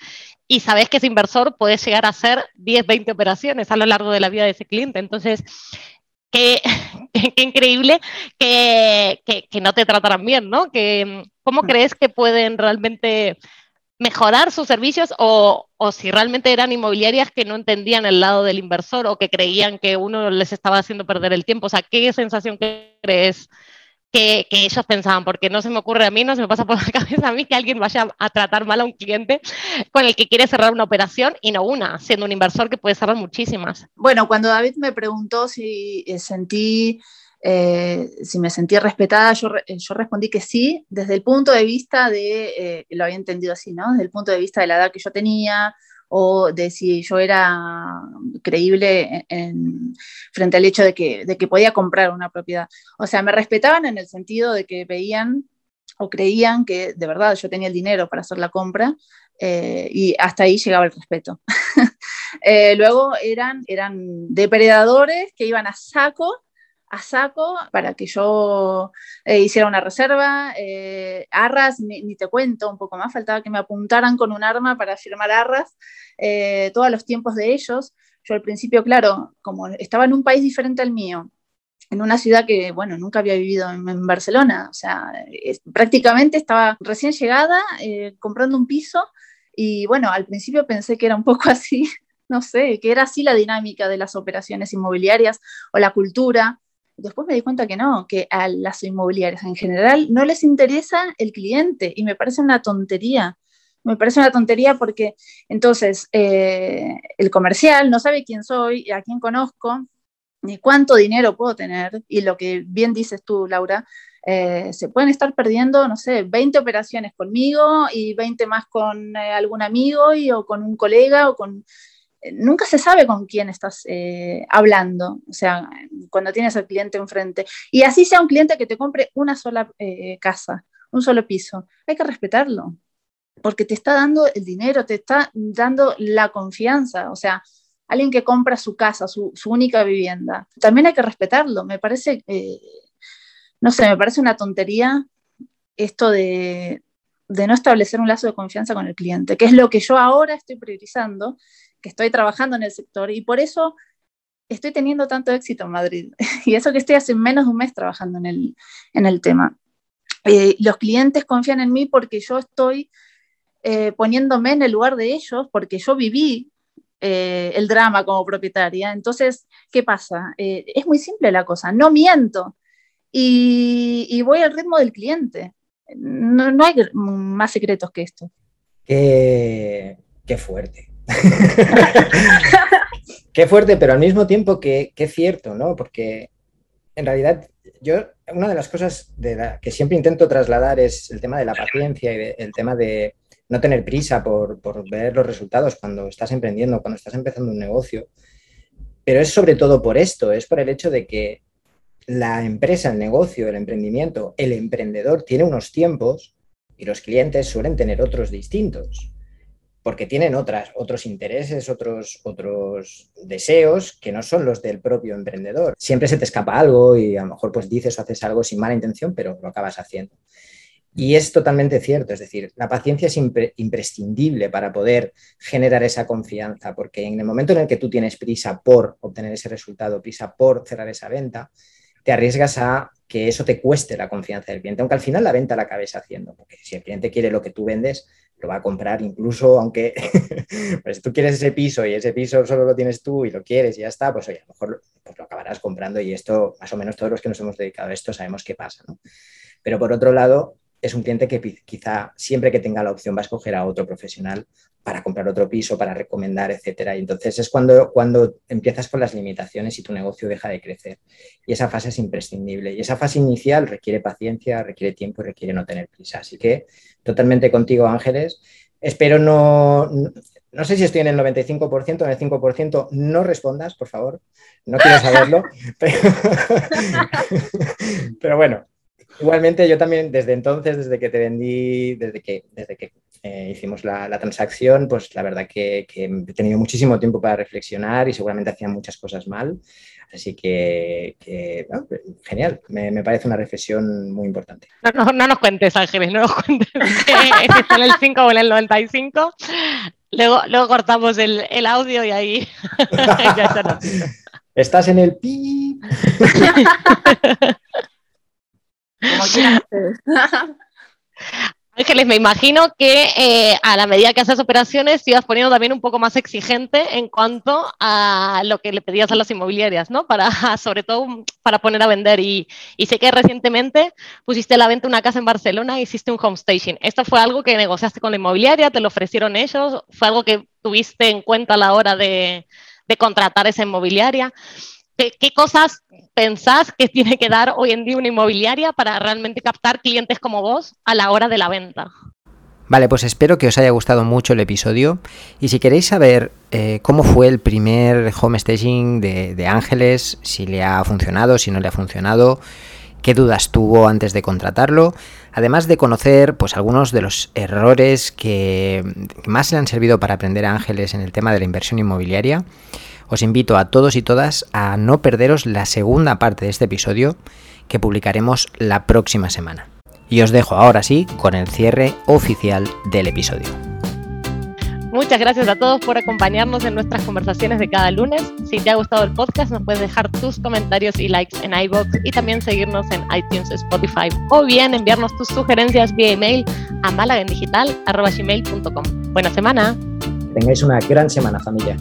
y 0.49 0.61
sabes 0.61 0.89
que 0.89 0.99
ese 0.99 1.07
inversor 1.07 1.57
puede 1.57 1.77
llegar 1.77 2.07
a 2.07 2.11
hacer 2.11 2.45
10, 2.55 2.87
20 2.87 3.13
operaciones 3.13 3.71
a 3.71 3.77
lo 3.77 3.87
largo 3.87 4.11
de 4.11 4.21
la 4.21 4.29
vida 4.29 4.45
de 4.45 4.51
ese 4.51 4.65
cliente. 4.65 5.01
Entonces, 5.01 5.43
qué, 6.31 6.63
increíble 7.37 8.01
que, 8.39 9.23
que, 9.51 9.61
no 9.61 9.73
te 9.73 9.87
tratarán 9.87 10.25
bien, 10.25 10.51
¿no? 10.51 10.71
Que, 10.71 11.25
¿Cómo 11.43 11.63
mm. 11.63 11.67
crees 11.67 11.95
que 11.95 12.09
pueden 12.09 12.59
realmente 12.59 13.39
mejorar 13.99 14.53
sus 14.53 14.69
servicios 14.69 15.15
o, 15.19 15.69
o, 15.77 15.93
si 15.93 16.11
realmente 16.11 16.53
eran 16.53 16.73
inmobiliarias 16.73 17.31
que 17.31 17.45
no 17.45 17.55
entendían 17.55 18.07
el 18.07 18.21
lado 18.21 18.45
del 18.45 18.59
inversor 18.59 19.07
o 19.07 19.17
que 19.17 19.31
creían 19.31 19.79
que 19.79 19.97
uno 19.97 20.31
les 20.31 20.53
estaba 20.53 20.79
haciendo 20.79 21.07
perder 21.07 21.33
el 21.33 21.45
tiempo? 21.45 21.67
O 21.67 21.71
sea, 21.71 21.83
¿qué 21.83 22.13
sensación 22.13 22.59
crees 23.03 23.49
que, 24.17 24.47
ellos 24.51 24.87
pensaban, 24.87 25.25
porque 25.25 25.51
no 25.51 25.61
se 25.61 25.71
me 25.71 25.79
ocurre 25.79 26.07
a 26.07 26.11
mí, 26.11 26.25
no 26.25 26.35
se 26.35 26.41
me 26.41 26.49
pasa 26.49 26.65
por 26.65 26.77
la 26.77 26.93
cabeza 26.93 27.29
a 27.29 27.33
mí 27.33 27.45
que 27.45 27.55
alguien 27.55 27.79
vaya 27.79 28.09
a 28.19 28.31
tratar 28.31 28.65
mal 28.65 28.81
a 28.81 28.85
un 28.85 28.93
cliente 28.93 29.41
con 29.93 30.05
el 30.05 30.17
que 30.17 30.27
quiere 30.27 30.47
cerrar 30.47 30.73
una 30.73 30.85
operación 30.85 31.35
y 31.41 31.53
no 31.53 31.63
una, 31.63 31.99
siendo 31.99 32.25
un 32.25 32.33
inversor 32.33 32.71
que 32.71 32.79
puede 32.79 32.95
cerrar 32.95 33.17
muchísimas. 33.17 33.87
Bueno, 33.95 34.27
cuando 34.27 34.49
David 34.49 34.77
me 34.77 34.93
preguntó 34.93 35.49
si 35.49 36.05
eh, 36.07 36.19
sentí, 36.19 37.01
eh, 37.49 38.11
si 38.25 38.41
me 38.41 38.51
sentí 38.51 38.77
respetada, 38.77 39.33
yo, 39.35 39.51
yo, 39.69 39.95
respondí 39.95 40.29
que 40.29 40.41
sí, 40.41 40.85
desde 40.89 41.15
el 41.15 41.23
punto 41.23 41.53
de 41.53 41.65
vista 41.65 42.11
de, 42.11 42.49
eh, 42.59 42.87
lo 42.91 43.05
había 43.05 43.15
entendido 43.15 43.53
así, 43.53 43.73
¿no? 43.73 43.93
Desde 43.93 44.03
el 44.03 44.11
punto 44.11 44.33
de 44.33 44.41
vista 44.41 44.61
de 44.61 44.67
la 44.67 44.79
edad 44.79 44.91
que 44.91 44.99
yo 44.99 45.13
tenía, 45.13 45.73
o 46.09 46.53
de 46.53 46.71
si 46.71 47.03
yo 47.03 47.21
era 47.21 48.03
creíble 48.43 49.25
en, 49.29 49.95
frente 50.33 50.57
al 50.57 50.65
hecho 50.65 50.83
de 50.83 50.93
que, 50.93 51.25
de 51.25 51.37
que 51.37 51.47
podía 51.47 51.71
comprar 51.71 52.13
una 52.13 52.31
propiedad. 52.31 52.67
O 52.99 53.07
sea, 53.07 53.23
me 53.23 53.31
respetaban 53.31 53.87
en 53.87 53.99
el 53.99 54.09
sentido 54.09 54.53
de 54.53 54.67
que 54.67 54.85
veían 54.85 55.45
o 55.99 56.11
creían 56.11 56.65
que 56.65 56.95
de 56.95 57.07
verdad 57.07 57.37
yo 57.37 57.49
tenía 57.49 57.69
el 57.69 57.75
dinero 57.75 58.09
para 58.09 58.23
hacer 58.23 58.39
la 58.39 58.49
compra 58.49 58.97
eh, 59.39 59.89
y 59.93 60.17
hasta 60.19 60.43
ahí 60.43 60.59
llegaba 60.59 60.87
el 60.87 60.93
respeto. 60.93 61.41
Eh, 62.43 62.77
luego 62.77 63.13
eran, 63.23 63.63
eran 63.67 64.27
depredadores 64.29 65.33
que 65.35 65.47
iban 65.47 65.67
a 65.67 65.73
saco 65.73 66.45
a 66.91 66.99
saco 66.99 67.57
para 67.73 67.95
que 67.95 68.07
yo 68.07 68.93
eh, 69.25 69.41
hiciera 69.41 69.69
una 69.69 69.81
reserva. 69.81 70.55
Eh, 70.59 71.27
arras, 71.31 71.81
ni, 71.81 72.17
te 72.17 72.29
cuento 72.29 72.71
un 72.71 72.79
poco 72.79 72.97
más, 72.97 73.13
faltaba 73.13 73.43
que 73.43 73.51
me 73.51 73.59
apuntaran 73.59 74.17
con 74.17 74.33
un 74.33 74.45
arma 74.45 74.77
para 74.77 74.97
firmar 74.97 75.31
arras, 75.31 75.77
eh, 76.19 76.71
todos 76.75 76.91
los 76.91 77.05
tiempos 77.05 77.35
de 77.35 77.53
ellos. 77.53 77.95
Yo 78.25 78.35
al 78.35 78.43
principio, 78.43 78.83
claro, 78.83 79.35
como 79.43 79.69
estaba 79.69 80.05
en 80.05 80.13
un 80.13 80.23
país 80.25 80.43
diferente 80.43 80.83
al 80.83 80.93
mío, 80.93 81.31
en 81.91 82.03
una 82.03 82.19
ciudad 82.19 82.47
que, 82.47 82.73
bueno, 82.73 82.99
nunca 82.99 83.21
había 83.21 83.35
vivido 83.35 83.71
en, 83.71 84.07
Barcelona, 84.07 84.69
o 84.71 84.75
sea, 84.75 85.13
prácticamente 85.73 86.37
estaba 86.37 86.77
recién 86.81 87.13
llegada, 87.13 87.63
comprando 88.19 88.57
un 88.57 88.67
piso, 88.67 89.05
y 89.55 89.87
bueno, 89.87 90.11
al 90.11 90.27
principio 90.27 90.67
pensé 90.67 90.99
que 90.99 91.07
era 91.07 91.17
un 91.17 91.23
poco 91.25 91.49
así, 91.51 91.89
no 92.29 92.43
sé, 92.43 92.81
que 92.81 92.91
era 92.91 93.03
así 93.05 93.23
la 93.23 93.35
dinámica 93.35 93.89
de 93.89 93.97
las 93.97 94.17
operaciones 94.17 94.73
inmobiliarias 94.73 95.41
o 95.73 95.79
la 95.79 95.93
cultura, 95.93 96.61
Después 96.97 97.27
me 97.29 97.35
di 97.35 97.43
cuenta 97.43 97.67
que 97.67 97.77
no, 97.77 98.07
que 98.09 98.27
a 98.31 98.49
las 98.49 98.83
inmobiliarias 98.83 99.43
en 99.45 99.55
general 99.55 100.09
no 100.11 100.25
les 100.25 100.43
interesa 100.43 101.15
el 101.19 101.33
cliente 101.33 101.93
y 101.95 102.05
me 102.05 102.15
parece 102.15 102.41
una 102.41 102.63
tontería. 102.63 103.37
Me 103.85 103.97
parece 103.97 104.21
una 104.21 104.33
tontería 104.33 104.77
porque 104.77 105.15
entonces 105.49 106.09
eh, 106.13 106.97
el 107.19 107.31
comercial 107.31 107.91
no 107.91 108.01
sabe 108.01 108.25
quién 108.25 108.43
soy, 108.43 108.91
a 108.91 109.03
quién 109.03 109.21
conozco, 109.21 109.87
ni 110.43 110.59
cuánto 110.59 110.95
dinero 110.95 111.37
puedo 111.37 111.55
tener. 111.55 112.03
Y 112.09 112.23
lo 112.23 112.37
que 112.37 112.65
bien 112.67 112.95
dices 112.95 113.23
tú, 113.25 113.47
Laura, 113.47 113.87
eh, 114.27 114.73
se 114.73 114.89
pueden 114.89 115.09
estar 115.09 115.35
perdiendo, 115.35 115.87
no 115.87 115.97
sé, 115.97 116.25
20 116.25 116.59
operaciones 116.59 117.13
conmigo 117.15 117.87
y 117.93 118.15
20 118.15 118.47
más 118.47 118.67
con 118.67 119.15
eh, 119.15 119.33
algún 119.33 119.63
amigo 119.63 120.15
y, 120.15 120.33
o 120.33 120.45
con 120.45 120.63
un 120.63 120.77
colega 120.77 121.29
o 121.31 121.37
con 121.37 121.65
nunca 122.35 122.65
se 122.65 122.79
sabe 122.79 123.07
con 123.07 123.27
quién 123.27 123.49
estás 123.49 123.83
eh, 123.87 124.47
hablando, 124.49 125.21
o 125.29 125.33
sea, 125.33 125.69
cuando 126.11 126.33
tienes 126.33 126.57
al 126.57 126.67
cliente 126.67 126.99
enfrente. 126.99 127.47
Y 127.71 127.83
así 127.83 128.05
sea 128.05 128.21
un 128.21 128.29
cliente 128.29 128.57
que 128.57 128.67
te 128.67 128.77
compre 128.77 129.11
una 129.15 129.37
sola 129.37 129.71
eh, 129.79 130.19
casa, 130.21 130.65
un 130.91 131.03
solo 131.03 131.27
piso, 131.27 131.67
hay 131.87 131.97
que 131.97 132.05
respetarlo, 132.05 132.77
porque 133.43 133.65
te 133.65 133.75
está 133.75 133.95
dando 133.95 134.27
el 134.33 134.45
dinero, 134.45 134.87
te 134.87 134.95
está 134.95 135.31
dando 135.35 135.95
la 135.99 136.31
confianza, 136.31 137.11
o 137.11 137.17
sea, 137.17 137.43
alguien 137.89 138.11
que 138.11 138.25
compra 138.25 138.57
su 138.57 138.77
casa, 138.77 139.07
su, 139.09 139.33
única 139.47 139.85
vivienda, 139.85 140.49
también 140.61 140.87
hay 140.87 140.95
que 140.95 141.03
respetarlo. 141.03 141.65
Me 141.65 141.79
parece, 141.79 142.25
eh, 142.27 142.61
no 143.61 143.71
sé, 143.71 143.89
me 143.89 143.97
parece 143.97 144.21
una 144.21 144.37
tontería 144.37 145.07
esto 145.77 146.11
de, 146.11 146.83
de 147.29 147.47
no 147.47 147.55
establecer 147.55 148.01
un 148.01 148.09
lazo 148.09 148.27
de 148.27 148.35
confianza 148.35 148.75
con 148.75 148.87
el 148.87 148.95
cliente, 148.95 149.37
que 149.37 149.47
es 149.47 149.53
lo 149.53 149.69
que 149.71 149.81
yo 149.81 149.99
ahora 149.99 150.35
estoy 150.35 150.57
priorizando 150.57 151.37
estoy 151.87 152.11
trabajando 152.11 152.57
en 152.57 152.63
el 152.63 152.71
sector 152.71 153.11
y 153.11 153.21
por 153.21 153.41
eso 153.41 153.77
estoy 154.49 154.73
teniendo 154.73 155.07
tanto 155.07 155.33
éxito 155.33 155.65
en 155.65 155.71
Madrid. 155.71 156.13
Y 156.45 156.55
eso 156.55 156.73
que 156.73 156.79
estoy 156.79 156.97
hace 156.97 157.15
menos 157.15 157.47
de 157.47 157.51
un 157.51 157.57
mes 157.57 157.75
trabajando 157.75 158.19
en 158.19 158.27
el, 158.27 158.57
en 158.93 159.07
el 159.07 159.21
tema. 159.21 159.57
Eh, 160.25 160.57
los 160.59 160.77
clientes 160.77 161.25
confían 161.25 161.61
en 161.61 161.73
mí 161.73 161.87
porque 161.87 162.21
yo 162.21 162.39
estoy 162.39 162.91
eh, 163.63 163.93
poniéndome 163.93 164.53
en 164.53 164.63
el 164.63 164.73
lugar 164.73 164.97
de 164.97 165.13
ellos, 165.13 165.49
porque 165.53 165.79
yo 165.79 165.97
viví 165.97 166.51
eh, 167.01 167.53
el 167.55 167.69
drama 167.69 168.05
como 168.05 168.25
propietaria. 168.25 168.93
Entonces, 168.93 169.47
¿qué 169.71 169.83
pasa? 169.83 170.35
es 170.37 170.87
muy 170.87 170.99
simple 170.99 171.33
la 171.33 171.45
cosa, 171.45 171.73
no 171.73 171.91
miento 171.91 172.57
y, 173.13 174.07
y 174.11 174.23
voy 174.23 174.41
al 174.41 174.53
ritmo 174.53 174.79
del 174.79 174.93
cliente. 174.93 175.53
No, 175.97 176.51
no, 176.51 176.65
hay 176.65 176.75
más 176.93 177.53
secretos 177.53 177.91
que 177.91 178.03
esto. 178.03 178.31
Qué, 178.85 179.99
qué 180.27 180.37
fuerte. 180.37 180.96
Qué 183.33 183.47
fuerte, 183.47 183.77
pero 183.77 183.93
al 183.93 183.99
mismo 183.99 184.27
tiempo 184.27 184.61
que, 184.61 184.93
cierto, 185.09 185.55
¿no? 185.55 185.77
Porque 185.77 186.31
en 186.95 187.07
realidad 187.07 187.49
yo, 187.83 188.07
una 188.33 188.49
de 188.49 188.55
las 188.55 188.69
cosas 188.69 189.13
que 189.61 189.71
siempre 189.71 189.97
intento 189.97 190.27
trasladar 190.27 190.81
es 190.81 191.11
el 191.11 191.21
tema 191.21 191.39
de 191.39 191.45
la 191.45 191.55
paciencia 191.55 192.13
y 192.13 192.35
el 192.39 192.53
tema 192.53 192.75
de 192.75 193.15
no 193.49 193.61
tener 193.61 193.85
prisa 193.85 194.25
por, 194.25 194.61
por, 194.61 194.89
ver 194.89 195.15
los 195.15 195.27
resultados 195.27 195.77
cuando 195.77 196.09
estás 196.09 196.33
emprendiendo, 196.33 196.81
cuando 196.81 196.97
estás 196.97 197.15
empezando 197.15 197.53
un 197.53 197.59
negocio. 197.59 198.09
Pero 199.05 199.21
es 199.21 199.29
sobre 199.29 199.55
todo 199.55 199.83
por 199.83 199.99
esto, 199.99 200.33
es 200.33 200.47
por 200.47 200.59
el 200.59 200.69
hecho 200.69 200.91
de 200.91 201.07
que 201.07 201.43
la 202.07 202.45
empresa, 202.45 202.91
el 202.91 202.99
negocio, 202.99 203.49
el 203.49 203.57
emprendimiento, 203.57 204.35
el 204.37 204.53
emprendedor 204.53 205.23
tiene 205.23 205.45
unos 205.45 205.73
tiempos 205.73 206.35
y 206.77 206.87
los 206.87 207.03
clientes 207.03 207.47
suelen 207.47 207.77
tener 207.77 208.01
otros 208.01 208.31
distintos 208.31 209.13
porque 209.87 210.07
tienen 210.07 210.35
otras, 210.35 210.73
otros 210.75 211.07
intereses, 211.07 211.69
otros, 211.69 212.19
otros 212.25 213.13
deseos 213.23 213.97
que 214.01 214.11
no 214.11 214.21
son 214.21 214.45
los 214.45 214.61
del 214.61 214.81
propio 214.81 215.15
emprendedor. 215.15 215.77
Siempre 215.79 216.09
se 216.09 216.19
te 216.19 216.25
escapa 216.25 216.59
algo 216.59 216.97
y 216.97 217.17
a 217.17 217.23
lo 217.23 217.29
mejor 217.29 217.53
pues 217.53 217.69
dices 217.69 217.97
o 217.97 218.03
haces 218.03 218.21
algo 218.25 218.43
sin 218.43 218.59
mala 218.59 218.75
intención, 218.75 219.15
pero 219.15 219.39
lo 219.41 219.47
acabas 219.47 219.79
haciendo. 219.79 220.17
Y 220.93 221.15
es 221.15 221.31
totalmente 221.31 221.79
cierto, 221.79 222.15
es 222.15 222.19
decir, 222.19 222.51
la 222.57 222.69
paciencia 222.69 223.07
es 223.07 223.17
imprescindible 223.17 224.51
para 224.51 224.73
poder 224.73 225.13
generar 225.39 225.85
esa 225.85 226.05
confianza, 226.05 226.75
porque 226.75 227.05
en 227.05 227.21
el 227.21 227.25
momento 227.25 227.53
en 227.53 227.61
el 227.61 227.69
que 227.69 227.77
tú 227.77 227.89
tienes 227.89 228.17
prisa 228.17 228.61
por 228.65 228.97
obtener 229.03 229.35
ese 229.35 229.49
resultado, 229.49 230.03
prisa 230.03 230.35
por 230.35 230.65
cerrar 230.67 230.89
esa 230.89 231.09
venta, 231.09 231.53
te 232.03 232.11
arriesgas 232.11 232.59
a 232.59 232.91
que 233.07 233.29
eso 233.29 233.45
te 233.45 233.61
cueste 233.61 233.97
la 233.97 234.09
confianza 234.09 234.51
del 234.51 234.63
cliente, 234.63 234.83
aunque 234.83 234.97
al 234.97 235.01
final 235.01 235.23
la 235.23 235.31
venta 235.31 235.55
la 235.55 235.63
acabes 235.63 235.95
haciendo, 235.95 236.35
porque 236.35 236.57
si 236.61 236.75
el 236.75 236.83
cliente 236.83 237.13
quiere 237.13 237.31
lo 237.31 237.41
que 237.41 237.51
tú 237.51 237.65
vendes, 237.65 238.09
lo 238.39 238.49
va 238.49 238.57
a 238.57 238.63
comprar 238.63 239.03
incluso 239.03 239.59
aunque 239.59 239.95
pues, 240.85 241.01
tú 241.01 241.13
quieres 241.13 241.35
ese 241.35 241.53
piso 241.53 241.87
y 241.87 241.95
ese 241.95 242.13
piso 242.13 242.45
solo 242.45 242.65
lo 242.65 242.75
tienes 242.75 243.03
tú 243.03 243.25
y 243.25 243.31
lo 243.31 243.43
quieres 243.43 243.79
y 243.79 243.83
ya 243.83 243.89
está, 243.89 244.13
pues 244.13 244.29
oye, 244.29 244.39
a 244.39 244.47
lo 244.47 244.55
mejor 244.55 244.83
pues, 245.03 245.19
lo 245.19 245.25
acabarás 245.25 245.61
comprando 245.61 246.01
y 246.01 246.13
esto, 246.13 246.57
más 246.61 246.73
o 246.73 246.77
menos 246.77 246.97
todos 246.97 247.11
los 247.11 247.21
que 247.21 247.29
nos 247.29 247.41
hemos 247.41 247.57
dedicado 247.57 247.91
a 247.91 247.93
esto 247.93 248.13
sabemos 248.13 248.45
qué 248.45 248.55
pasa, 248.55 248.85
¿no? 248.87 248.99
Pero 249.63 249.79
por 249.79 249.93
otro 249.93 250.13
lado, 250.13 250.57
es 250.81 250.95
un 250.95 251.03
cliente 251.03 251.29
que 251.29 251.41
quizá 251.65 252.13
siempre 252.17 252.51
que 252.51 252.61
tenga 252.61 252.83
la 252.83 252.91
opción 252.91 253.17
va 253.17 253.21
a 253.21 253.23
escoger 253.23 253.55
a 253.55 253.65
otro 253.65 253.87
profesional 253.87 254.47
para 254.87 255.03
comprar 255.03 255.27
otro 255.27 255.49
piso, 255.49 255.77
para 255.77 255.95
recomendar, 255.95 256.53
etcétera. 256.53 256.95
Y 256.95 257.01
entonces 257.01 257.37
es 257.41 257.51
cuando, 257.51 257.91
cuando 257.93 258.37
empiezas 258.49 258.89
con 258.89 259.01
las 259.01 259.15
limitaciones 259.15 259.77
y 259.79 259.83
tu 259.83 259.93
negocio 259.93 260.29
deja 260.29 260.49
de 260.49 260.61
crecer. 260.61 261.01
Y 261.45 261.55
esa 261.55 261.69
fase 261.69 261.89
es 261.89 261.99
imprescindible. 261.99 262.73
Y 262.73 262.81
esa 262.81 262.97
fase 262.97 263.19
inicial 263.19 263.67
requiere 263.67 263.99
paciencia, 263.99 264.63
requiere 264.63 264.95
tiempo 264.95 265.23
y 265.23 265.25
requiere 265.25 265.53
no 265.53 265.67
tener 265.67 265.89
prisa. 265.89 266.21
Así 266.21 266.39
que 266.39 266.67
totalmente 267.03 267.51
contigo, 267.51 267.89
Ángeles. 267.89 268.41
Espero 268.81 269.19
no, 269.19 269.91
no, 270.53 270.65
sé 270.65 270.77
si 270.77 270.85
estoy 270.85 271.01
en 271.01 271.09
el 271.09 271.19
95%, 271.19 272.05
en 272.05 272.11
el 272.11 272.19
5%, 272.19 272.89
no 272.93 273.25
respondas, 273.25 273.75
por 273.75 273.89
favor. 273.89 274.21
No 274.67 274.79
quiero 274.79 275.01
saberlo. 275.01 275.43
pero 278.21 278.37
bueno, 278.37 278.69
Igualmente, 279.21 279.69
yo 279.69 279.79
también 279.79 280.13
desde 280.13 280.33
entonces, 280.33 280.77
desde 280.77 280.99
que 280.99 281.09
te 281.09 281.19
vendí, 281.19 281.95
desde 281.95 282.21
que, 282.21 282.45
desde 282.53 282.77
que 282.77 282.93
eh, 283.23 283.49
hicimos 283.51 283.85
la, 283.85 284.19
transacción, 284.19 284.89
pues 284.89 285.15
la 285.15 285.23
verdad 285.23 285.49
que, 285.49 285.87
he 285.95 286.33
tenido 286.33 286.59
muchísimo 286.59 286.99
tiempo 286.99 287.21
para 287.21 287.37
reflexionar 287.37 288.09
y 288.09 288.13
seguramente 288.13 288.51
hacía 288.51 288.69
muchas 288.69 288.97
cosas 288.99 289.27
mal. 289.27 289.59
Así 290.13 290.37
que, 290.37 291.17
genial, 292.25 292.61
me, 292.69 293.03
parece 293.03 293.27
una 293.27 293.37
reflexión 293.37 294.13
muy 294.13 294.29
importante. 294.29 294.69
No, 294.95 295.27
nos 295.27 295.39
cuentes, 295.39 295.75
Ángeles, 295.77 296.13
no 296.13 296.21
nos 296.21 296.35
cuentes 296.35 296.69
si 296.75 297.59
está 297.59 297.77
en 297.77 297.83
el 297.83 297.93
5 297.99 298.23
o 298.23 298.31
en 298.31 298.39
el 298.39 298.49
95. 298.49 299.35
Luego, 300.13 300.43
luego 300.49 300.69
cortamos 300.69 301.19
el, 301.19 301.45
el 301.51 301.67
audio 301.67 302.05
y 302.05 302.11
ahí 302.11 302.49
ya 303.37 303.79
Estás 304.55 304.89
en 304.89 304.99
el 304.99 305.17
pi. 305.17 305.81
Ángeles, 311.79 312.07
me 312.07 312.17
imagino 312.17 312.73
que 312.79 313.05
eh, 313.19 313.59
a 313.63 313.77
la 313.77 313.87
medida 313.87 314.15
que 314.15 314.23
haces 314.23 314.39
operaciones 314.39 315.05
te 315.05 315.11
ibas 315.11 315.27
poniendo 315.27 315.51
también 315.51 315.75
un 315.75 315.83
poco 315.83 315.99
más 315.99 316.17
exigente 316.17 316.97
en 316.97 317.09
cuanto 317.09 317.71
a 317.79 318.41
lo 318.47 318.61
que 318.61 318.73
le 318.73 318.81
pedías 318.81 319.13
a 319.13 319.15
las 319.15 319.31
inmobiliarias, 319.31 319.91
¿no? 319.91 320.07
Para, 320.07 320.31
sobre 320.57 320.85
todo 320.85 321.07
para 321.43 321.59
poner 321.59 321.83
a 321.83 321.87
vender. 321.87 322.19
Y, 322.19 322.49
sé 322.89 322.99
que 322.99 323.11
recientemente 323.11 323.93
pusiste 324.25 324.55
a 324.55 324.57
la 324.57 324.69
venta 324.69 324.89
una 324.89 325.03
casa 325.03 325.19
en 325.19 325.27
Barcelona 325.27 325.79
e 325.79 325.83
hiciste 325.83 326.11
un 326.11 326.19
home 326.19 326.39
staging. 326.39 326.79
¿Esto 326.81 327.05
fue 327.05 327.21
algo 327.21 327.43
que 327.43 327.59
negociaste 327.59 328.01
con 328.01 328.11
la 328.11 328.17
inmobiliaria? 328.17 328.71
¿Te 328.71 328.81
lo 328.81 328.89
ofrecieron 328.89 329.37
ellos? 329.37 329.85
¿Fue 329.91 330.09
algo 330.09 330.25
que 330.25 330.49
tuviste 330.63 331.11
en 331.11 331.21
cuenta 331.21 331.55
a 331.55 331.59
la 331.59 331.75
hora 331.75 331.95
de, 331.95 332.47
de 332.89 332.97
contratar 332.97 333.47
esa 333.47 333.65
inmobiliaria? 333.65 334.33
¿Qué, 334.97 335.31
cosas 335.35 335.83
pensás 336.17 336.73
que 336.77 336.89
tiene 336.89 337.19
que 337.19 337.29
dar 337.29 337.53
hoy 337.57 337.73
en 337.73 337.85
día 337.85 337.99
una 337.99 338.09
inmobiliaria 338.09 338.73
para 338.73 338.99
realmente 338.99 339.43
captar 339.43 339.81
clientes 339.81 340.19
como 340.19 340.41
vos 340.41 340.75
a 340.87 340.95
la 340.95 341.11
hora 341.11 341.29
de 341.29 341.37
la 341.37 341.49
venta? 341.49 341.93
Vale, 342.69 342.89
pues 342.89 343.05
espero 343.05 343.39
que 343.39 343.47
os 343.47 343.59
haya 343.59 343.71
gustado 343.71 344.03
mucho 344.03 344.33
el 344.33 344.41
episodio 344.41 344.99
y 345.41 345.49
si 345.49 345.61
queréis 345.61 345.87
saber 345.87 346.33
eh, 346.51 346.81
cómo 346.83 347.05
fue 347.05 347.29
el 347.29 347.39
primer 347.39 348.13
home 348.21 348.39
staging 348.39 349.01
de, 349.01 349.47
Ángeles, 349.47 350.19
si 350.23 350.47
le 350.47 350.65
ha 350.65 350.83
funcionado, 350.85 351.39
si 351.39 351.51
no 351.51 351.61
le 351.61 351.69
ha 351.69 351.73
funcionado, 351.73 352.41
qué 353.03 353.15
dudas 353.15 353.53
tuvo 353.53 353.87
antes 353.87 354.13
de 354.15 354.23
contratarlo, 354.23 354.95
además 355.33 355.69
de 355.69 355.77
conocer 355.77 356.37
pues 356.37 356.57
algunos 356.57 356.91
de 356.93 357.03
los 357.03 357.31
errores 357.35 358.11
que 358.11 358.83
más 359.27 359.53
le 359.53 359.59
han 359.59 359.69
servido 359.69 360.01
para 360.01 360.15
aprender 360.15 360.47
a 360.47 360.55
Ángeles 360.55 360.95
en 360.95 361.03
el 361.03 361.13
tema 361.13 361.33
de 361.33 361.41
la 361.41 361.45
inversión 361.45 361.79
inmobiliaria, 361.79 362.45
os 363.09 363.23
invito 363.23 363.57
a 363.57 363.67
todos 363.67 363.97
y 363.97 364.03
todas 364.03 364.47
a 364.53 364.77
no 364.77 365.03
perderos 365.03 365.47
la 365.47 365.67
segunda 365.67 366.19
parte 366.19 366.45
de 366.45 366.51
este 366.51 366.67
episodio 366.67 367.17
que 367.69 367.81
publicaremos 367.81 368.49
la 368.59 368.87
próxima 368.87 369.31
semana. 369.31 369.69
Y 370.09 370.23
os 370.23 370.31
dejo 370.31 370.55
ahora 370.55 370.83
sí 370.83 371.07
con 371.17 371.35
el 371.35 371.49
cierre 371.49 371.95
oficial 372.07 372.69
del 372.91 373.09
episodio. 373.09 373.49
Muchas 374.97 375.19
gracias 375.21 375.47
a 375.47 375.57
todos 375.57 375.81
por 375.81 375.99
acompañarnos 375.99 376.65
en 376.65 376.75
nuestras 376.75 377.03
conversaciones 377.03 377.59
de 377.59 377.69
cada 377.69 377.91
lunes. 377.91 378.33
Si 378.49 378.57
te 378.59 378.71
ha 378.71 378.77
gustado 378.77 379.05
el 379.05 379.13
podcast, 379.13 379.53
nos 379.53 379.63
puedes 379.63 379.83
dejar 379.83 380.11
tus 380.11 380.41
comentarios 380.41 380.99
y 380.99 381.09
likes 381.09 381.37
en 381.45 381.53
iBox 381.53 381.89
y 382.03 382.11
también 382.13 382.41
seguirnos 382.41 382.87
en 382.91 383.05
iTunes, 383.15 383.51
Spotify 383.51 384.09
o 384.31 384.43
bien 384.47 384.73
enviarnos 384.73 385.15
tus 385.19 385.29
sugerencias 385.29 385.95
vía 385.95 386.13
email 386.13 386.47
a 386.83 386.91
malagendigital.com. 386.93 388.85
Buena 389.13 389.29
semana. 389.29 389.77
Tengáis 390.33 390.63
una 390.63 390.79
gran 390.79 391.11
semana, 391.11 391.41
familia. 391.41 391.77